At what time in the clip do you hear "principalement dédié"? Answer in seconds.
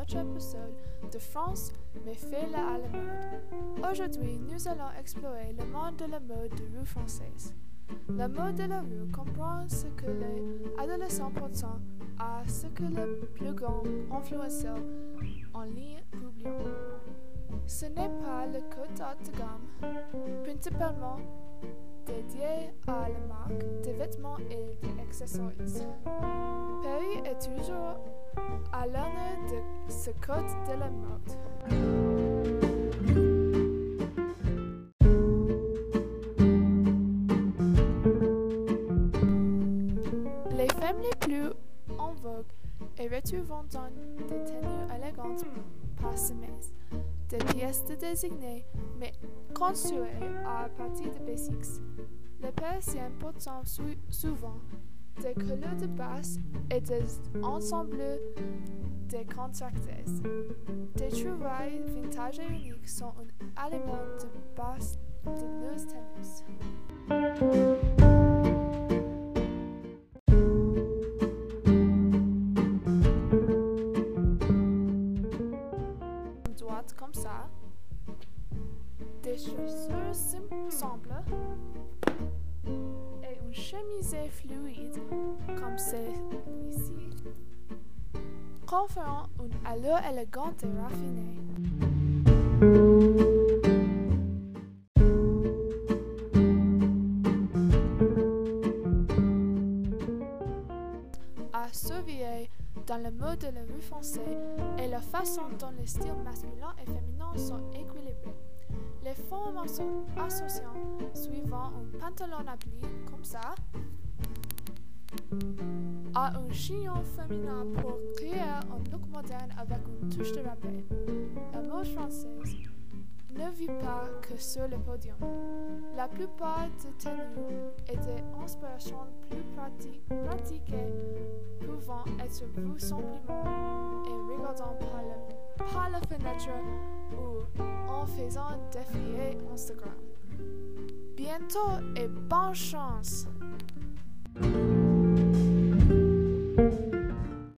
20.44-22.72